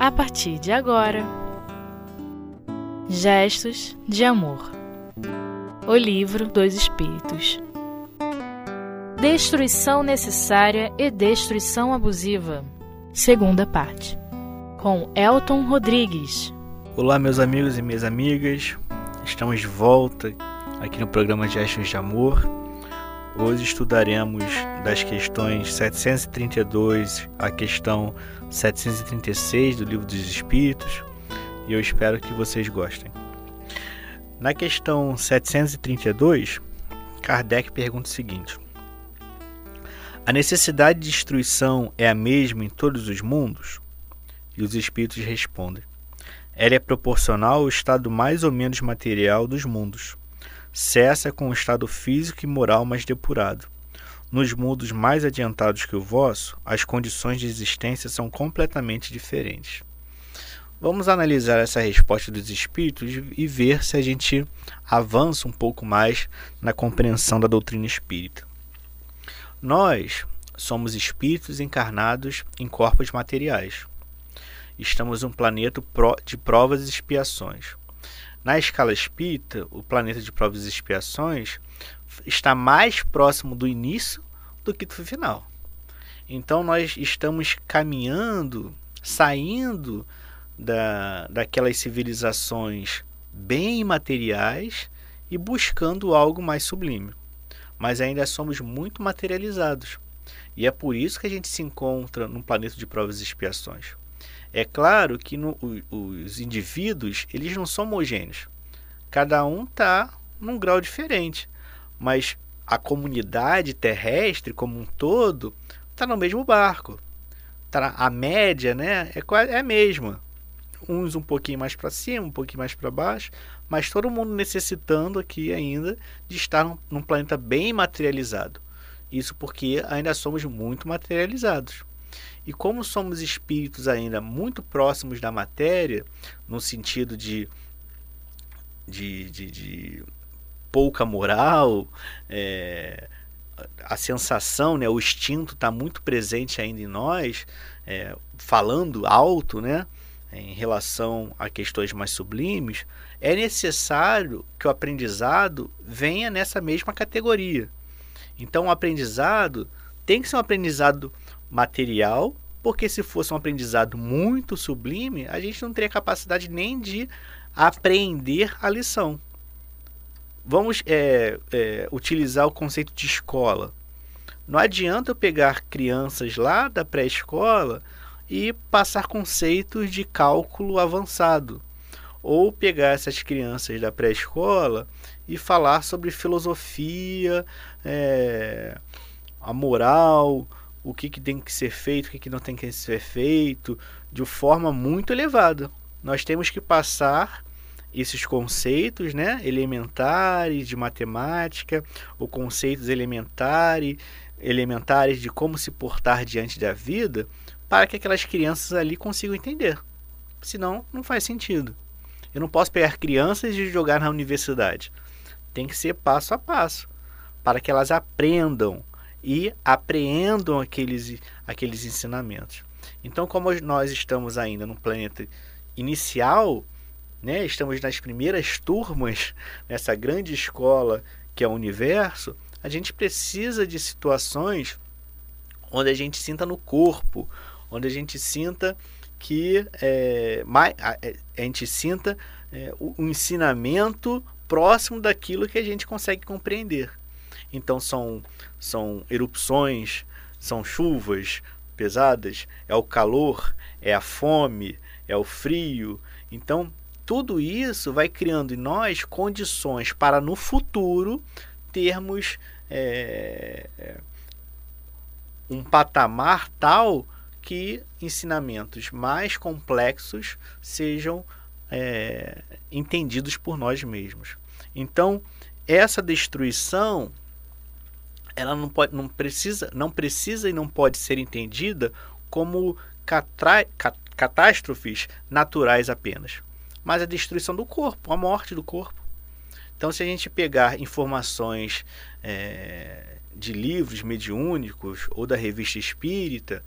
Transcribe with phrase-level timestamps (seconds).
[0.00, 1.22] a partir de agora.
[3.06, 4.72] Gestos de Amor.
[5.86, 7.60] O Livro dos Espíritos.
[9.20, 12.64] Destruição Necessária e Destruição Abusiva.
[13.12, 14.18] Segunda parte.
[14.78, 16.50] Com Elton Rodrigues.
[16.96, 18.78] Olá, meus amigos e minhas amigas,
[19.22, 20.34] estamos de volta
[20.80, 22.42] aqui no programa Gestos de Amor.
[23.36, 24.44] Hoje estudaremos
[24.84, 28.14] das questões 732 à questão
[28.50, 31.04] 736 do Livro dos Espíritos
[31.68, 33.12] e eu espero que vocês gostem.
[34.40, 36.60] Na questão 732,
[37.20, 38.58] Kardec pergunta o seguinte:
[40.24, 43.80] A necessidade de destruição é a mesma em todos os mundos?
[44.56, 45.84] E os espíritos respondem:
[46.54, 50.16] Ela é proporcional ao estado mais ou menos material dos mundos.
[50.72, 53.69] Cessa com o estado físico e moral mais depurado
[54.30, 59.82] nos mundos mais adiantados que o vosso, as condições de existência são completamente diferentes.
[60.80, 64.46] Vamos analisar essa resposta dos espíritos e ver se a gente
[64.88, 66.28] avança um pouco mais
[66.60, 68.46] na compreensão da doutrina espírita.
[69.60, 70.24] Nós
[70.56, 73.86] somos espíritos encarnados em corpos materiais.
[74.78, 75.82] Estamos um planeta
[76.24, 77.76] de provas e expiações.
[78.42, 81.60] Na escala espírita, o planeta de provas e expiações
[82.24, 84.22] está mais próximo do início
[84.64, 85.46] do que do final.
[86.28, 90.06] Então nós estamos caminhando, saindo
[90.58, 94.90] da, daquelas civilizações bem materiais
[95.30, 97.12] e buscando algo mais sublime.
[97.78, 99.98] Mas ainda somos muito materializados.
[100.56, 103.96] E é por isso que a gente se encontra num planeta de provas e expiações.
[104.52, 105.56] É claro que no,
[105.90, 108.48] os indivíduos eles não são homogêneos.
[109.10, 111.48] Cada um está num grau diferente
[112.00, 115.54] mas a comunidade terrestre como um todo
[115.90, 116.98] está no mesmo barco.
[117.70, 120.18] Tá, a média né, é, é a mesma.
[120.88, 123.30] Uns um pouquinho mais para cima, um pouquinho mais para baixo,
[123.68, 125.96] mas todo mundo necessitando aqui ainda
[126.26, 128.60] de estar num, num planeta bem materializado.
[129.12, 131.84] Isso porque ainda somos muito materializados.
[132.46, 136.04] E como somos espíritos ainda muito próximos da matéria,
[136.48, 137.48] no sentido de,
[138.86, 140.04] de, de, de
[140.72, 141.86] pouca moral,
[142.28, 143.08] é,
[143.84, 147.46] a sensação, né, o instinto está muito presente ainda em nós,
[147.86, 149.86] é, falando alto, né,
[150.32, 152.86] em relação a questões mais sublimes,
[153.20, 157.68] é necessário que o aprendizado venha nessa mesma categoria.
[158.38, 159.68] Então, o aprendizado
[160.06, 161.12] tem que ser um aprendizado
[161.50, 167.08] material, porque se fosse um aprendizado muito sublime, a gente não teria capacidade nem de
[167.54, 169.20] aprender a lição.
[170.44, 173.72] Vamos é, é, utilizar o conceito de escola.
[174.46, 177.82] Não adianta eu pegar crianças lá da pré-escola
[178.28, 181.60] e passar conceitos de cálculo avançado.
[182.22, 184.86] Ou pegar essas crianças da pré-escola
[185.26, 187.46] e falar sobre filosofia,
[187.84, 188.76] é,
[189.40, 190.46] a moral,
[190.82, 193.78] o que, que tem que ser feito, o que, que não tem que ser feito,
[194.10, 195.70] de forma muito elevada.
[196.02, 197.44] Nós temos que passar
[197.92, 201.84] esses conceitos né, elementares de matemática,
[202.18, 203.96] ou conceitos elementares,
[204.38, 207.26] elementares de como se portar diante da vida,
[207.68, 209.78] para que aquelas crianças ali consigam entender.
[210.40, 211.76] Senão, não faz sentido.
[212.34, 214.92] Eu não posso pegar crianças e jogar na universidade.
[215.52, 216.88] Tem que ser passo a passo,
[217.42, 218.84] para que elas aprendam
[219.22, 222.62] e apreendam aqueles, aqueles ensinamentos.
[223.04, 225.26] Então, como nós estamos ainda no planeta
[225.76, 226.64] inicial,
[227.22, 227.44] né?
[227.44, 229.34] estamos nas primeiras turmas
[229.68, 231.02] nessa grande escola
[231.34, 234.78] que é o universo, a gente precisa de situações
[235.70, 237.28] onde a gente sinta no corpo,
[237.70, 238.76] onde a gente sinta
[239.18, 240.42] que é,
[240.78, 242.16] a, é, a, gente sinta
[242.52, 246.90] é, o, o ensinamento próximo daquilo que a gente consegue compreender.
[247.52, 248.22] Então são,
[248.58, 250.04] são erupções,
[250.38, 251.42] são chuvas
[251.76, 254.78] pesadas, é o calor, é a fome,
[255.08, 256.00] é o frio.
[256.30, 256.72] Então
[257.04, 261.22] tudo isso vai criando em nós condições para no futuro
[261.72, 262.38] termos
[262.70, 263.68] é,
[265.50, 267.04] um patamar tal
[267.42, 271.24] que ensinamentos mais complexos sejam
[271.70, 274.36] é, entendidos por nós mesmos.
[274.74, 275.20] Então,
[275.66, 277.10] essa destruição
[278.40, 281.92] ela não, pode, não, precisa, não precisa e não pode ser entendida
[282.28, 283.66] como catra,
[284.16, 286.42] catástrofes naturais apenas
[286.84, 289.00] mas a destruição do corpo, a morte do corpo.
[289.76, 291.84] Então, se a gente pegar informações
[292.22, 296.62] é, de livros mediúnicos ou da revista espírita,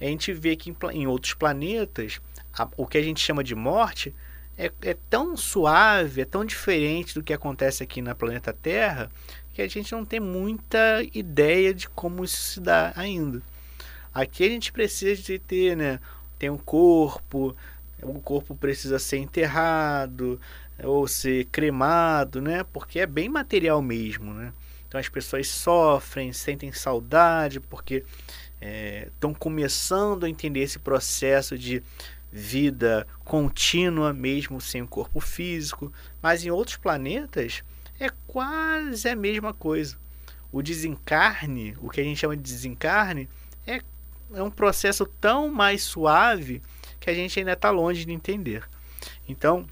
[0.00, 2.20] a gente vê que em, em outros planetas,
[2.52, 4.14] a, o que a gente chama de morte
[4.56, 9.10] é, é, tão suave, é tão diferente do que acontece aqui na planeta Terra,
[9.56, 13.40] que a gente não tem muita ideia de como isso se dá ainda.
[14.12, 15.98] Aqui a gente precisa de ter, né?
[16.38, 17.56] Tem um corpo,
[18.02, 20.38] o corpo precisa ser enterrado
[20.84, 22.64] ou ser cremado, né?
[22.70, 24.52] Porque é bem material mesmo, né?
[24.86, 28.04] Então as pessoas sofrem, sentem saudade porque
[29.06, 31.82] estão é, começando a entender esse processo de
[32.30, 37.64] vida contínua mesmo sem o corpo físico, mas em outros planetas
[37.98, 39.96] é quase a mesma coisa.
[40.52, 43.28] O desencarne, o que a gente chama de desencarne,
[43.66, 43.80] é,
[44.32, 46.62] é um processo tão mais suave
[47.00, 48.68] que a gente ainda está longe de entender.
[49.28, 49.66] Então,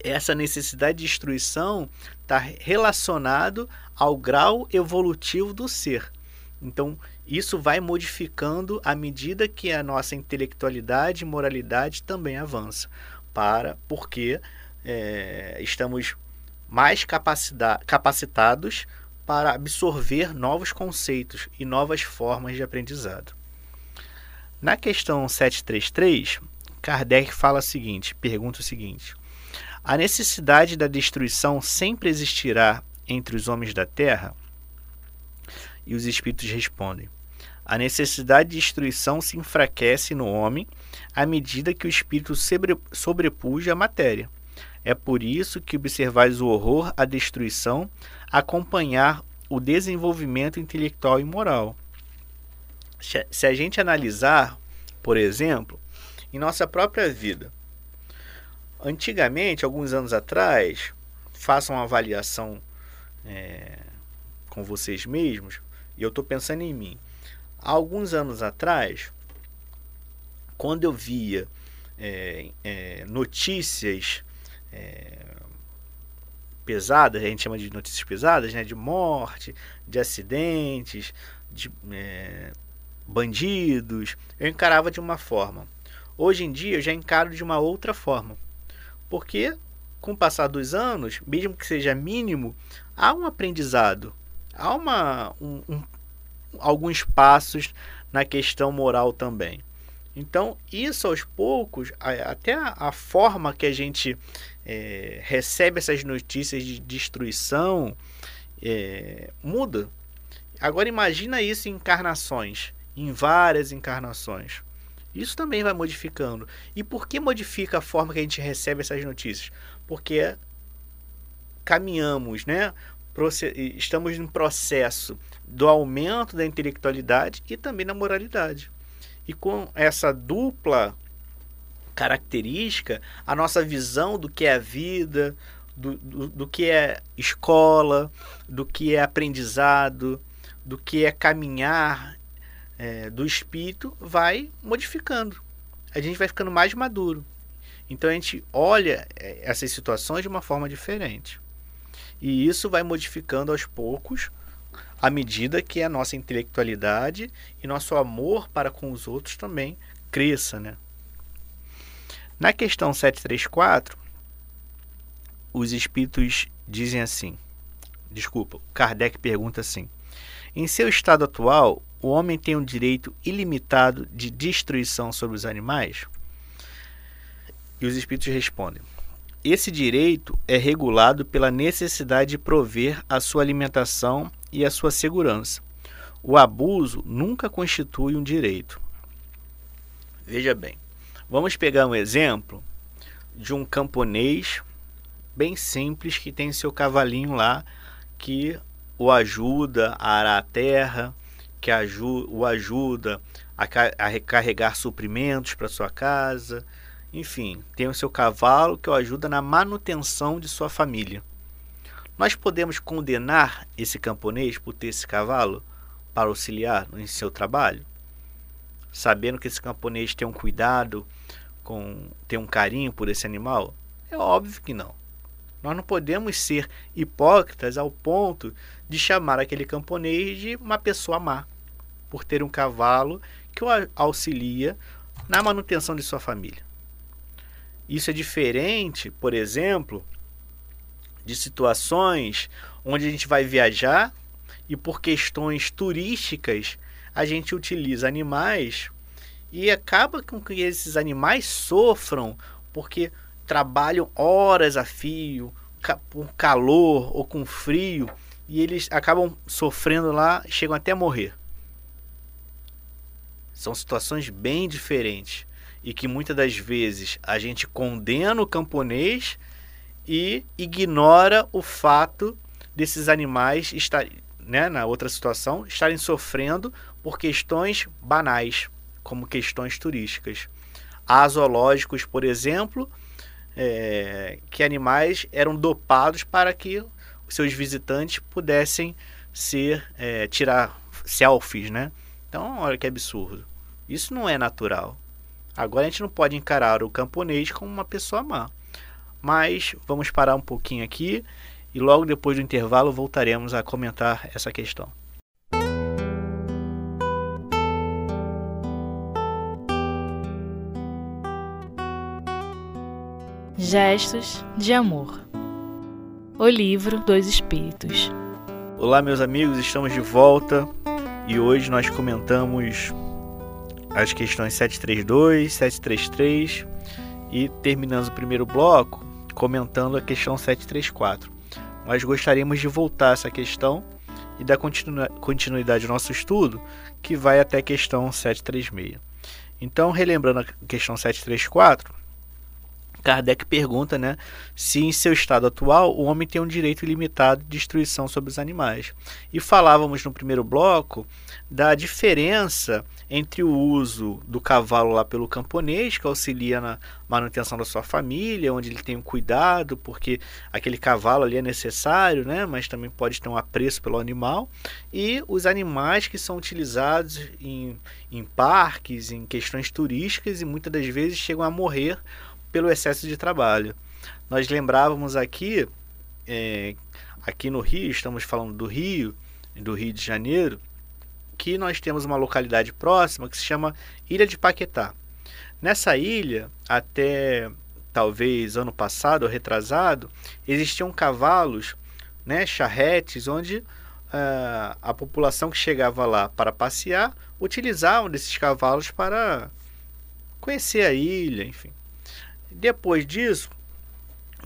[0.00, 1.88] essa necessidade de destruição
[2.22, 6.10] está relacionado ao grau evolutivo do ser.
[6.60, 12.88] Então, isso vai modificando à medida que a nossa intelectualidade e moralidade também avança,
[13.34, 14.40] para porque
[14.84, 16.16] é, estamos
[16.68, 18.86] mais capacitados
[19.24, 23.34] para absorver novos conceitos e novas formas de aprendizado.
[24.60, 26.40] Na questão 733,
[26.80, 29.14] Kardec fala o seguinte, pergunta o seguinte:
[29.82, 34.34] A necessidade da destruição sempre existirá entre os homens da terra?
[35.86, 37.08] E os espíritos respondem:
[37.64, 40.66] A necessidade de destruição se enfraquece no homem
[41.14, 42.34] à medida que o espírito
[42.92, 44.30] sobrepuja a matéria.
[44.86, 47.90] É por isso que observais o horror à destruição
[48.30, 51.74] acompanhar o desenvolvimento intelectual e moral
[53.00, 54.56] se a gente analisar,
[55.02, 55.80] por exemplo,
[56.32, 57.52] em nossa própria vida,
[58.80, 60.94] antigamente, alguns anos atrás,
[61.32, 62.62] façam uma avaliação
[63.24, 63.80] é,
[64.48, 65.60] com vocês mesmos,
[65.98, 66.96] e eu estou pensando em mim.
[67.58, 69.12] Alguns anos atrás,
[70.56, 71.48] quando eu via
[71.98, 74.22] é, é, notícias
[74.76, 75.26] é,
[76.64, 79.54] pesadas, a gente chama de notícias pesadas, né, de morte,
[79.86, 81.14] de acidentes,
[81.50, 82.52] de é,
[83.06, 85.66] bandidos, eu encarava de uma forma.
[86.18, 88.36] Hoje em dia eu já encaro de uma outra forma.
[89.08, 89.56] Porque
[90.00, 92.54] com o passar dos anos, mesmo que seja mínimo,
[92.96, 94.14] há um aprendizado,
[94.54, 95.82] há uma, um, um,
[96.58, 97.74] alguns passos
[98.12, 99.60] na questão moral também.
[100.14, 104.16] Então, isso aos poucos, até a, forma que a gente
[104.66, 107.96] é, recebe essas notícias de destruição
[108.60, 109.88] é, muda.
[110.60, 114.62] Agora, imagina isso em encarnações em várias encarnações.
[115.14, 116.48] Isso também vai modificando.
[116.74, 119.50] E por que modifica a forma que a gente recebe essas notícias?
[119.86, 120.36] Porque
[121.64, 122.72] caminhamos, né?
[123.76, 128.70] Estamos no processo do aumento da intelectualidade e também da moralidade.
[129.26, 130.94] E com essa dupla
[131.96, 135.34] característica, a nossa visão do que é a vida,
[135.74, 138.12] do, do, do que é escola,
[138.46, 140.20] do que é aprendizado,
[140.64, 142.16] do que é caminhar
[142.78, 145.40] é, do espírito vai modificando.
[145.94, 147.24] A gente vai ficando mais maduro.
[147.88, 151.40] Então a gente olha é, essas situações de uma forma diferente.
[152.20, 154.30] E isso vai modificando aos poucos,
[155.00, 157.30] à medida que a nossa intelectualidade
[157.62, 159.78] e nosso amor para com os outros também
[160.10, 160.60] cresça.
[160.60, 160.76] Né?
[162.38, 163.96] Na questão 734,
[165.54, 167.38] os espíritos dizem assim:
[168.10, 169.88] desculpa, Kardec pergunta assim.
[170.54, 176.06] Em seu estado atual, o homem tem um direito ilimitado de destruição sobre os animais?
[177.80, 178.82] E os espíritos respondem:
[179.42, 185.62] Esse direito é regulado pela necessidade de prover a sua alimentação e a sua segurança.
[186.22, 188.80] O abuso nunca constitui um direito.
[190.26, 190.76] Veja bem,
[191.28, 192.62] vamos pegar um exemplo
[193.34, 194.62] de um camponês
[195.34, 197.64] bem simples que tem seu cavalinho lá
[198.18, 198.58] que
[198.98, 201.14] o ajuda a arar a terra,
[201.60, 201.70] que
[202.28, 203.20] o ajuda
[203.56, 206.64] a, recarregar suprimentos para sua casa.
[207.12, 211.22] Enfim, tem o seu cavalo que o ajuda na manutenção de sua família.
[212.16, 215.62] Nós podemos condenar esse camponês por ter esse cavalo
[216.14, 217.84] para auxiliar em seu trabalho?
[218.92, 221.06] Sabendo que esse camponês tem um cuidado,
[221.62, 223.74] com, tem um carinho por esse animal?
[224.10, 224.94] É óbvio que não.
[225.62, 228.54] Nós não podemos ser hipócritas ao ponto
[228.88, 231.46] de chamar aquele camponês de uma pessoa má,
[232.08, 233.20] por ter um cavalo
[233.52, 234.76] que o auxilia
[235.28, 236.64] na manutenção de sua família.
[237.88, 240.04] Isso é diferente, por exemplo,
[241.24, 242.48] de situações
[242.84, 244.14] onde a gente vai viajar
[244.68, 246.78] e por questões turísticas
[247.16, 248.90] a gente utiliza animais
[249.50, 252.36] E acaba com que esses animais sofram
[252.74, 253.10] porque
[253.46, 255.52] trabalham horas a fio,
[256.10, 258.10] com calor ou com frio,
[258.46, 261.32] e eles acabam sofrendo lá, chegam até a morrer.
[263.54, 265.46] São situações bem diferentes
[265.82, 269.38] e que muitas das vezes a gente condena o camponês
[270.06, 272.36] e ignora o fato
[272.74, 274.06] desses animais estar,
[274.38, 276.72] né, na outra situação, estarem sofrendo
[277.06, 278.68] por questões banais,
[279.00, 280.48] como questões turísticas.
[281.06, 282.90] Há zoológicos, por exemplo,
[283.56, 286.84] é, que animais eram dopados para que
[287.28, 288.92] seus visitantes pudessem
[289.32, 291.92] ser é, tirar selfies, né?
[292.28, 293.46] Então, olha que absurdo.
[293.88, 294.96] Isso não é natural.
[295.56, 298.50] Agora a gente não pode encarar o camponês como uma pessoa má.
[299.22, 301.24] Mas vamos parar um pouquinho aqui
[301.72, 304.90] e logo depois do intervalo voltaremos a comentar essa questão.
[313.68, 315.20] Gestos de Amor
[316.38, 318.12] O Livro dos Espíritos
[318.78, 320.68] Olá, meus amigos, estamos de volta
[321.26, 322.94] e hoje nós comentamos
[323.90, 326.64] as questões 732, 733
[327.32, 329.04] e terminamos o primeiro bloco
[329.34, 331.28] comentando a questão 734.
[331.84, 333.82] Nós gostaríamos de voltar a essa questão
[334.38, 336.62] e dar continuidade ao nosso estudo,
[337.02, 339.00] que vai até a questão 736.
[339.60, 342.05] Então, relembrando a questão 734,
[343.06, 344.16] Kardec pergunta né,
[344.52, 348.36] se em seu estado atual o homem tem um direito ilimitado de destruição sobre os
[348.36, 348.92] animais.
[349.32, 351.06] E falávamos no primeiro bloco
[351.48, 357.64] da diferença entre o uso do cavalo lá pelo camponês, que auxilia na manutenção da
[357.64, 360.18] sua família, onde ele tem um cuidado, porque
[360.52, 364.50] aquele cavalo ali é necessário, né, mas também pode ter um apreço pelo animal,
[364.92, 367.78] e os animais que são utilizados em,
[368.10, 372.00] em parques, em questões turísticas e muitas das vezes chegam a morrer
[372.50, 373.74] pelo excesso de trabalho.
[374.28, 375.68] Nós lembrávamos aqui,
[376.26, 376.74] é,
[377.26, 379.14] aqui no Rio, estamos falando do Rio,
[379.54, 380.60] do Rio de Janeiro,
[381.36, 383.74] que nós temos uma localidade próxima que se chama
[384.08, 384.92] Ilha de Paquetá.
[385.60, 387.50] Nessa ilha, até
[387.92, 390.10] talvez ano passado ou retrasado,
[390.46, 391.74] existiam cavalos,
[392.24, 399.50] né, charretes, onde uh, a população que chegava lá para passear utilizavam desses cavalos para
[400.40, 401.70] conhecer a ilha, enfim.
[402.58, 403.50] Depois disso,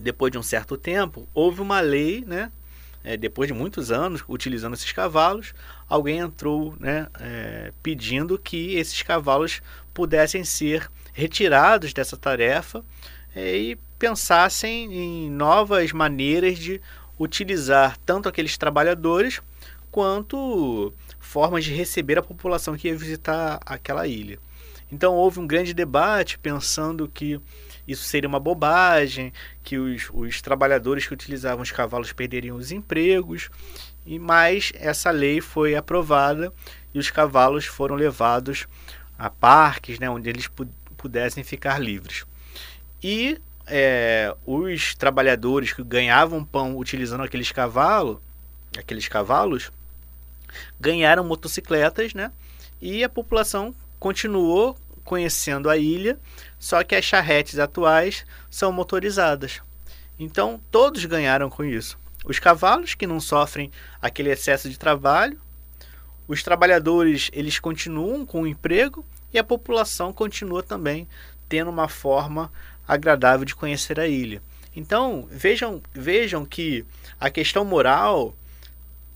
[0.01, 2.51] depois de um certo tempo, houve uma lei, né?
[3.05, 5.55] É, depois de muitos anos utilizando esses cavalos,
[5.89, 9.63] alguém entrou né, é, pedindo que esses cavalos
[9.95, 12.85] pudessem ser retirados dessa tarefa
[13.35, 16.79] é, e pensassem em novas maneiras de
[17.19, 19.41] utilizar tanto aqueles trabalhadores
[19.91, 24.39] quanto formas de receber a população que ia visitar aquela ilha.
[24.91, 27.41] Então houve um grande debate pensando que
[27.87, 29.33] isso seria uma bobagem,
[29.63, 33.51] que os, os trabalhadores que utilizavam os cavalos perderiam os empregos,
[34.07, 36.53] e mais essa lei foi aprovada
[36.95, 38.67] e os cavalos foram levados
[39.19, 40.49] a parques, né, onde eles
[40.97, 42.25] pudessem ficar livres.
[43.03, 48.19] E é, os trabalhadores que ganhavam pão utilizando aqueles cavalos,
[48.79, 49.71] aqueles cavalos,
[50.79, 52.33] ganharam motocicletas, né?
[52.81, 56.19] E a população continuou conhecendo a ilha,
[56.59, 59.61] só que as charretes atuais são motorizadas.
[60.19, 61.99] Então todos ganharam com isso.
[62.25, 65.39] Os cavalos que não sofrem aquele excesso de trabalho,
[66.27, 71.07] os trabalhadores eles continuam com o emprego e a população continua também
[71.49, 72.53] tendo uma forma
[72.87, 74.43] agradável de conhecer a ilha.
[74.75, 76.85] Então vejam vejam que
[77.19, 78.35] a questão moral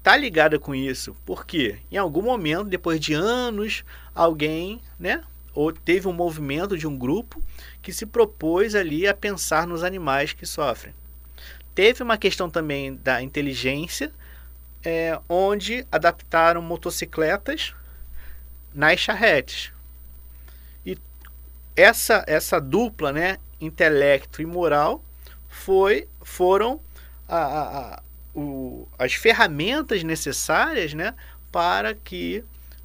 [0.04, 3.82] está ligada com isso, porque em algum momento, depois de anos,
[4.14, 5.22] alguém, né,
[5.54, 7.42] ou teve um movimento de um grupo
[7.82, 10.94] que se propôs ali a pensar nos animais que sofrem.
[11.74, 14.12] Teve uma questão também da inteligência,
[14.84, 17.74] é, onde adaptaram motocicletas
[18.74, 19.72] nas charretes.
[20.84, 20.98] E
[21.74, 25.02] essa, essa dupla, né, intelecto e moral,
[25.48, 26.80] foi, foram
[27.28, 28.02] a, a, a,
[28.34, 31.14] o, as ferramentas necessárias né,
[31.50, 32.44] para que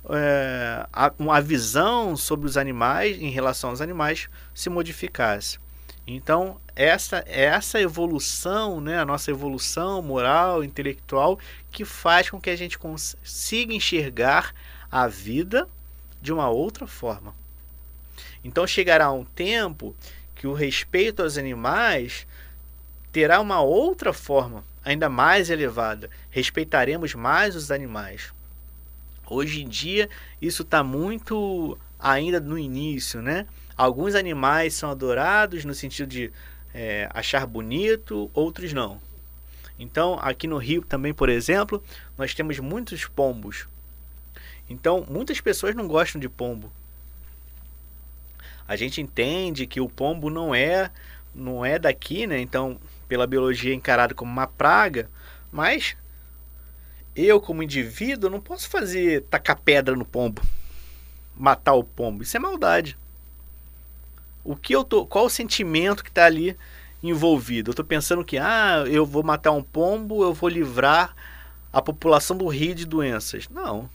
[0.09, 0.87] é,
[1.17, 5.59] uma visão sobre os animais em relação aos animais se modificasse.
[6.07, 11.37] Então, essa, essa evolução, né, a nossa evolução moral, intelectual,
[11.69, 14.53] que faz com que a gente consiga enxergar
[14.91, 15.67] a vida
[16.19, 17.35] de uma outra forma.
[18.43, 19.95] Então, chegará um tempo
[20.33, 22.25] que o respeito aos animais
[23.11, 26.09] terá uma outra forma, ainda mais elevada.
[26.31, 28.33] Respeitaremos mais os animais.
[29.29, 30.09] Hoje em dia,
[30.41, 33.45] isso está muito ainda no início, né?
[33.77, 36.31] Alguns animais são adorados no sentido de
[36.73, 38.99] é, achar bonito, outros não.
[39.77, 41.81] Então, aqui no Rio também, por exemplo,
[42.17, 43.67] nós temos muitos pombos.
[44.69, 46.71] Então, muitas pessoas não gostam de pombo.
[48.67, 50.91] A gente entende que o pombo não é
[51.33, 52.39] não é daqui, né?
[52.39, 55.09] Então, pela biologia encarado como uma praga,
[55.51, 55.95] mas
[57.19, 60.41] eu, como indivíduo, não posso fazer tacar pedra no pombo,
[61.35, 62.23] matar o pombo.
[62.23, 62.97] Isso é maldade.
[64.43, 66.55] O que eu tô, qual o sentimento que está ali
[67.03, 67.69] envolvido?
[67.69, 71.13] Eu estou pensando que ah, eu vou matar um pombo, eu vou livrar
[71.73, 73.49] a população do rio de doenças.
[73.49, 73.89] Não.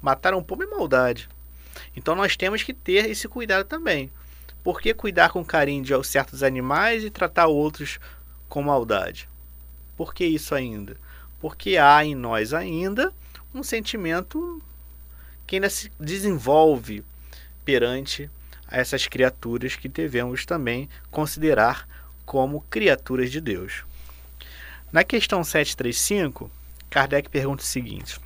[0.00, 1.28] Matar um pombo é maldade.
[1.96, 4.10] Então nós temos que ter esse cuidado também.
[4.62, 7.98] Por que cuidar com carinho de certos animais e tratar outros
[8.48, 9.28] com maldade?
[9.96, 10.96] Por que isso ainda?
[11.44, 13.12] Porque há em nós ainda
[13.54, 14.62] um sentimento
[15.46, 17.04] que ainda se desenvolve
[17.66, 18.30] perante
[18.66, 21.86] essas criaturas que devemos também considerar
[22.24, 23.84] como criaturas de Deus.
[24.90, 26.50] Na questão 735,
[26.88, 28.18] Kardec pergunta o seguinte: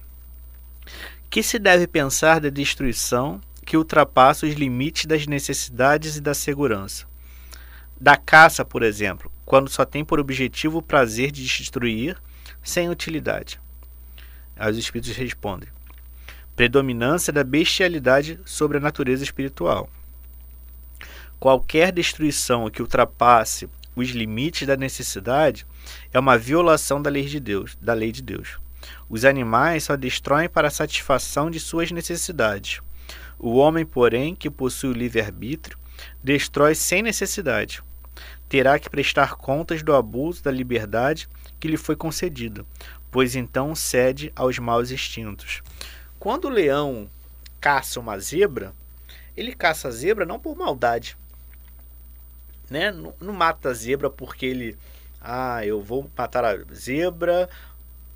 [1.28, 7.04] Que se deve pensar da destruição que ultrapassa os limites das necessidades e da segurança?
[8.00, 12.16] Da caça, por exemplo, quando só tem por objetivo o prazer de destruir
[12.62, 13.60] sem utilidade.
[14.56, 15.68] Aí os espíritos respondem:
[16.56, 19.88] predominância da bestialidade sobre a natureza espiritual.
[21.38, 25.66] Qualquer destruição que ultrapasse os limites da necessidade
[26.12, 28.58] é uma violação da lei de Deus, da lei de Deus.
[29.08, 32.80] Os animais só destroem para a satisfação de suas necessidades.
[33.38, 35.78] O homem, porém, que possui o livre-arbítrio,
[36.22, 37.82] destrói sem necessidade.
[38.48, 42.66] Terá que prestar contas do abuso da liberdade que lhe foi concedido,
[43.10, 45.62] pois então cede aos maus instintos.
[46.18, 47.08] Quando o leão
[47.60, 48.72] caça uma zebra,
[49.36, 51.16] ele caça a zebra não por maldade.
[52.68, 52.90] Né?
[52.90, 54.78] Não, não mata a zebra porque ele.
[55.20, 57.48] Ah, eu vou matar a zebra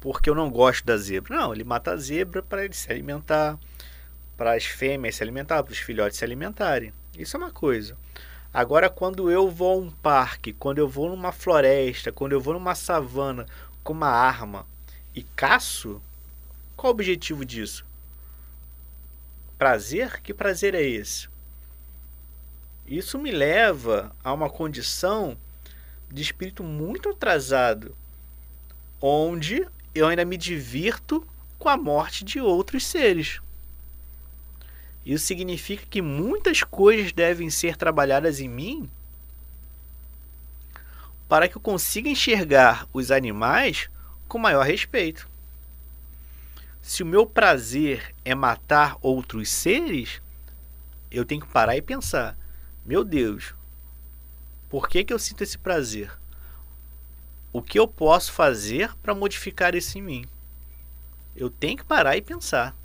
[0.00, 1.37] porque eu não gosto da zebra.
[1.37, 3.59] Não, ele mata a zebra para ele se alimentar,
[4.37, 6.92] para as fêmeas se alimentar, para os filhotes se alimentarem.
[7.16, 7.96] Isso é uma coisa.
[8.54, 12.52] Agora, quando eu vou a um parque, quando eu vou numa floresta, quando eu vou
[12.52, 13.46] numa savana
[13.82, 14.66] com uma arma
[15.14, 16.02] e caço,
[16.76, 17.84] qual o objetivo disso?
[19.56, 20.20] Prazer?
[20.20, 21.28] Que prazer é esse?
[22.86, 25.38] Isso me leva a uma condição
[26.10, 27.96] de espírito muito atrasado,
[29.00, 31.26] onde eu ainda me divirto
[31.58, 33.40] com a morte de outros seres.
[35.04, 38.90] Isso significa que muitas coisas devem ser trabalhadas em mim
[41.28, 43.88] para que eu consiga enxergar os animais
[44.28, 45.28] com maior respeito.
[46.82, 50.20] Se o meu prazer é matar outros seres,
[51.10, 52.36] eu tenho que parar e pensar:
[52.84, 53.54] meu Deus,
[54.68, 56.12] por que, que eu sinto esse prazer?
[57.52, 60.24] O que eu posso fazer para modificar isso em mim?
[61.34, 62.76] Eu tenho que parar e pensar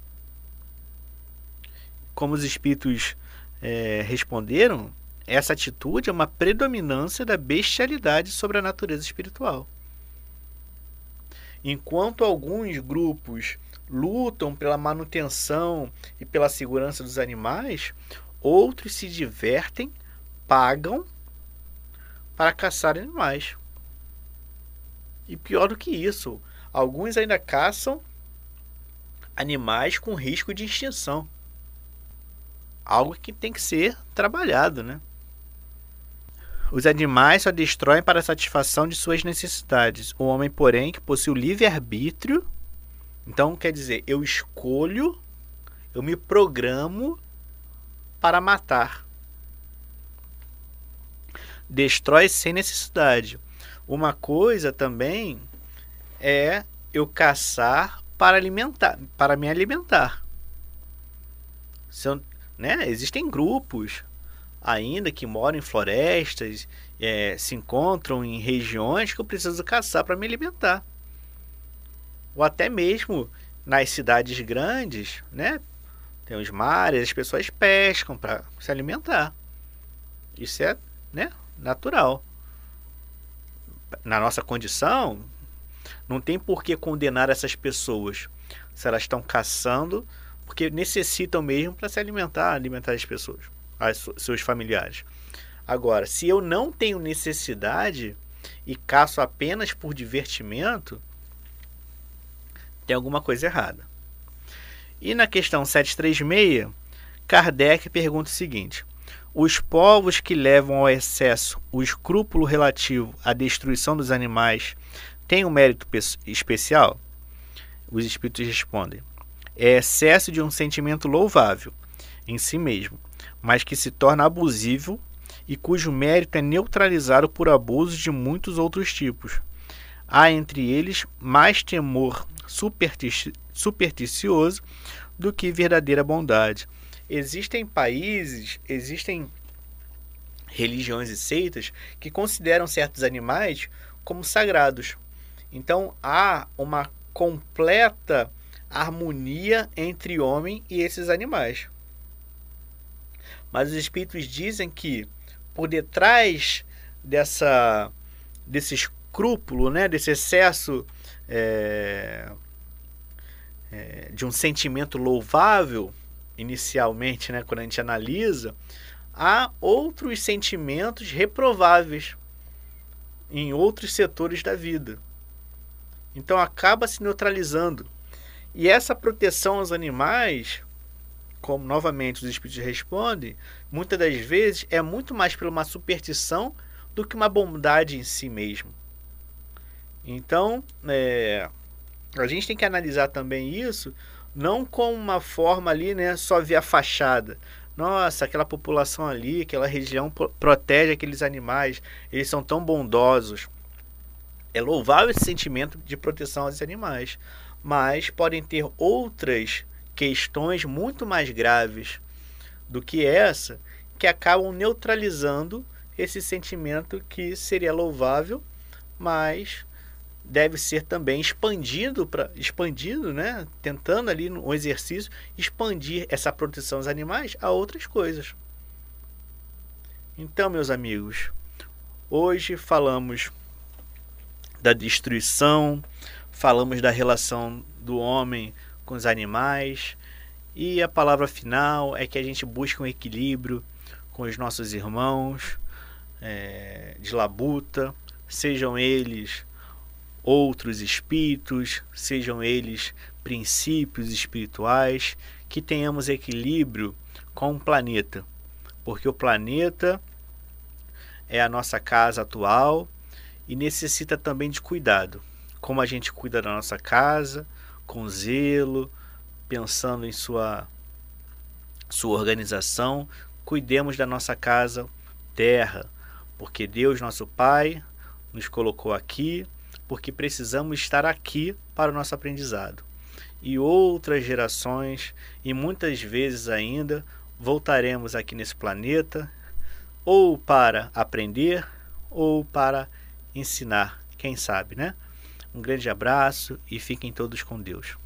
[2.18, 3.16] como os espíritos
[3.62, 4.92] é, responderam,
[5.28, 9.68] essa atitude é uma predominância da bestialidade sobre a natureza espiritual.
[11.64, 17.94] Enquanto alguns grupos lutam pela manutenção e pela segurança dos animais,
[18.42, 19.94] outros se divertem,
[20.48, 21.06] pagam
[22.36, 23.56] para caçar animais.
[25.28, 26.42] E pior do que isso,
[26.74, 28.02] alguns ainda caçam
[29.36, 31.30] animais com risco de extinção
[32.88, 35.02] algo que tem que ser trabalhado, né?
[36.72, 40.14] Os animais só destroem para a satisfação de suas necessidades.
[40.18, 42.46] O homem, porém, que possui o livre-arbítrio,
[43.26, 45.18] então quer dizer, eu escolho,
[45.94, 47.20] eu me programo
[48.20, 49.06] para matar.
[51.70, 53.40] Destrói sem necessidade.
[53.88, 55.40] Uma coisa também
[56.20, 60.24] é eu caçar para alimentar, para me alimentar.
[61.90, 62.22] Se eu,
[62.58, 62.88] né?
[62.90, 64.04] Existem grupos
[64.62, 66.68] ainda que moram em florestas,
[67.00, 70.84] é, se encontram em regiões que eu preciso caçar para me alimentar.
[72.36, 73.30] Ou até mesmo
[73.66, 75.60] nas cidades grandes, né?
[76.26, 79.34] Tem os mares, as pessoas pescam para se alimentar.
[80.38, 80.78] Isso é
[81.14, 82.24] né, natural.
[84.04, 85.20] Na nossa condição,
[86.08, 88.28] não tem por que condenar essas pessoas
[88.76, 90.06] se elas estão caçando
[90.48, 93.42] porque necessitam mesmo para se alimentar, alimentar as pessoas,
[93.78, 95.04] as, seus familiares.
[95.68, 98.16] Agora, se eu não tenho necessidade
[98.66, 101.00] e caço apenas por divertimento,
[102.88, 103.86] tem alguma coisa errada.
[105.02, 106.74] E na questão 736,
[107.28, 108.86] Kardec pergunta o seguinte:
[109.34, 114.76] os povos que levam ao excesso o escrúpulo relativo à destruição dos animais
[115.28, 115.86] têm um mérito
[116.26, 116.98] especial?
[117.92, 119.04] Os espíritos respondem:
[119.58, 121.74] é excesso de um sentimento louvável
[122.28, 123.00] em si mesmo,
[123.42, 125.00] mas que se torna abusivo
[125.48, 129.42] e cujo mérito é neutralizado por abusos de muitos outros tipos.
[130.08, 134.62] Há entre eles mais temor superstici supersticioso
[135.18, 136.68] do que verdadeira bondade.
[137.10, 139.28] Existem países, existem
[140.46, 143.68] religiões e seitas que consideram certos animais
[144.04, 144.96] como sagrados.
[145.52, 148.30] Então há uma completa
[148.70, 151.68] harmonia entre homem e esses animais.
[153.52, 155.08] Mas os espíritos dizem que
[155.54, 156.64] por detrás
[157.04, 157.92] dessa
[158.46, 160.86] desse escrúpulo, né, desse excesso
[161.28, 162.32] é,
[163.72, 165.94] é, de um sentimento louvável
[166.38, 168.56] inicialmente, né, quando a gente analisa,
[169.14, 172.16] há outros sentimentos reprováveis
[173.30, 175.00] em outros setores da vida.
[176.16, 177.86] Então acaba se neutralizando.
[178.58, 180.64] E essa proteção aos animais,
[181.40, 183.36] como novamente os espíritos respondem,
[183.72, 186.56] muitas das vezes é muito mais por uma superstição
[186.96, 188.74] do que uma bondade em si mesmo.
[190.04, 191.48] Então, é,
[192.18, 193.94] a gente tem que analisar também isso
[194.34, 197.38] não com uma forma ali, né, só via fachada.
[197.76, 201.80] Nossa, aquela população ali, aquela região protege aqueles animais,
[202.12, 203.48] eles são tão bondosos.
[204.52, 207.20] É louvável esse sentimento de proteção aos animais,
[207.64, 209.66] mas podem ter outras
[209.96, 212.00] questões muito mais graves
[212.70, 213.60] do que essa
[213.98, 215.66] que acabam neutralizando
[215.98, 218.44] esse sentimento que seria louvável,
[219.00, 219.66] mas
[220.24, 223.48] deve ser também expandido para expandido, né?
[223.62, 228.36] Tentando ali no exercício expandir essa proteção aos animais a outras coisas.
[230.18, 231.32] Então, meus amigos,
[232.10, 233.32] hoje falamos
[234.62, 235.84] da destruição,
[236.38, 238.54] falamos da relação do homem
[238.86, 239.98] com os animais
[240.56, 243.64] e a palavra final é que a gente busca um equilíbrio
[244.14, 245.58] com os nossos irmãos
[246.22, 247.92] é, de labuta,
[248.30, 249.44] sejam eles
[250.22, 255.18] outros espíritos, sejam eles princípios espirituais,
[255.50, 256.94] que tenhamos equilíbrio
[257.34, 258.24] com o planeta,
[258.86, 260.00] porque o planeta
[261.28, 262.88] é a nossa casa atual
[263.48, 265.20] e necessita também de cuidado.
[265.68, 267.46] Como a gente cuida da nossa casa,
[267.86, 268.90] com zelo,
[269.50, 270.66] pensando em sua
[271.90, 273.06] sua organização,
[273.44, 274.88] cuidemos da nossa casa,
[275.36, 275.86] terra,
[276.38, 277.84] porque Deus, nosso Pai,
[278.32, 279.46] nos colocou aqui
[279.90, 282.82] porque precisamos estar aqui para o nosso aprendizado.
[283.42, 287.04] E outras gerações, e muitas vezes ainda,
[287.38, 289.30] voltaremos aqui nesse planeta
[290.06, 291.68] ou para aprender
[292.10, 292.88] ou para
[293.36, 294.96] ensinar, quem sabe, né?
[295.54, 297.98] Um grande abraço e fiquem todos com Deus.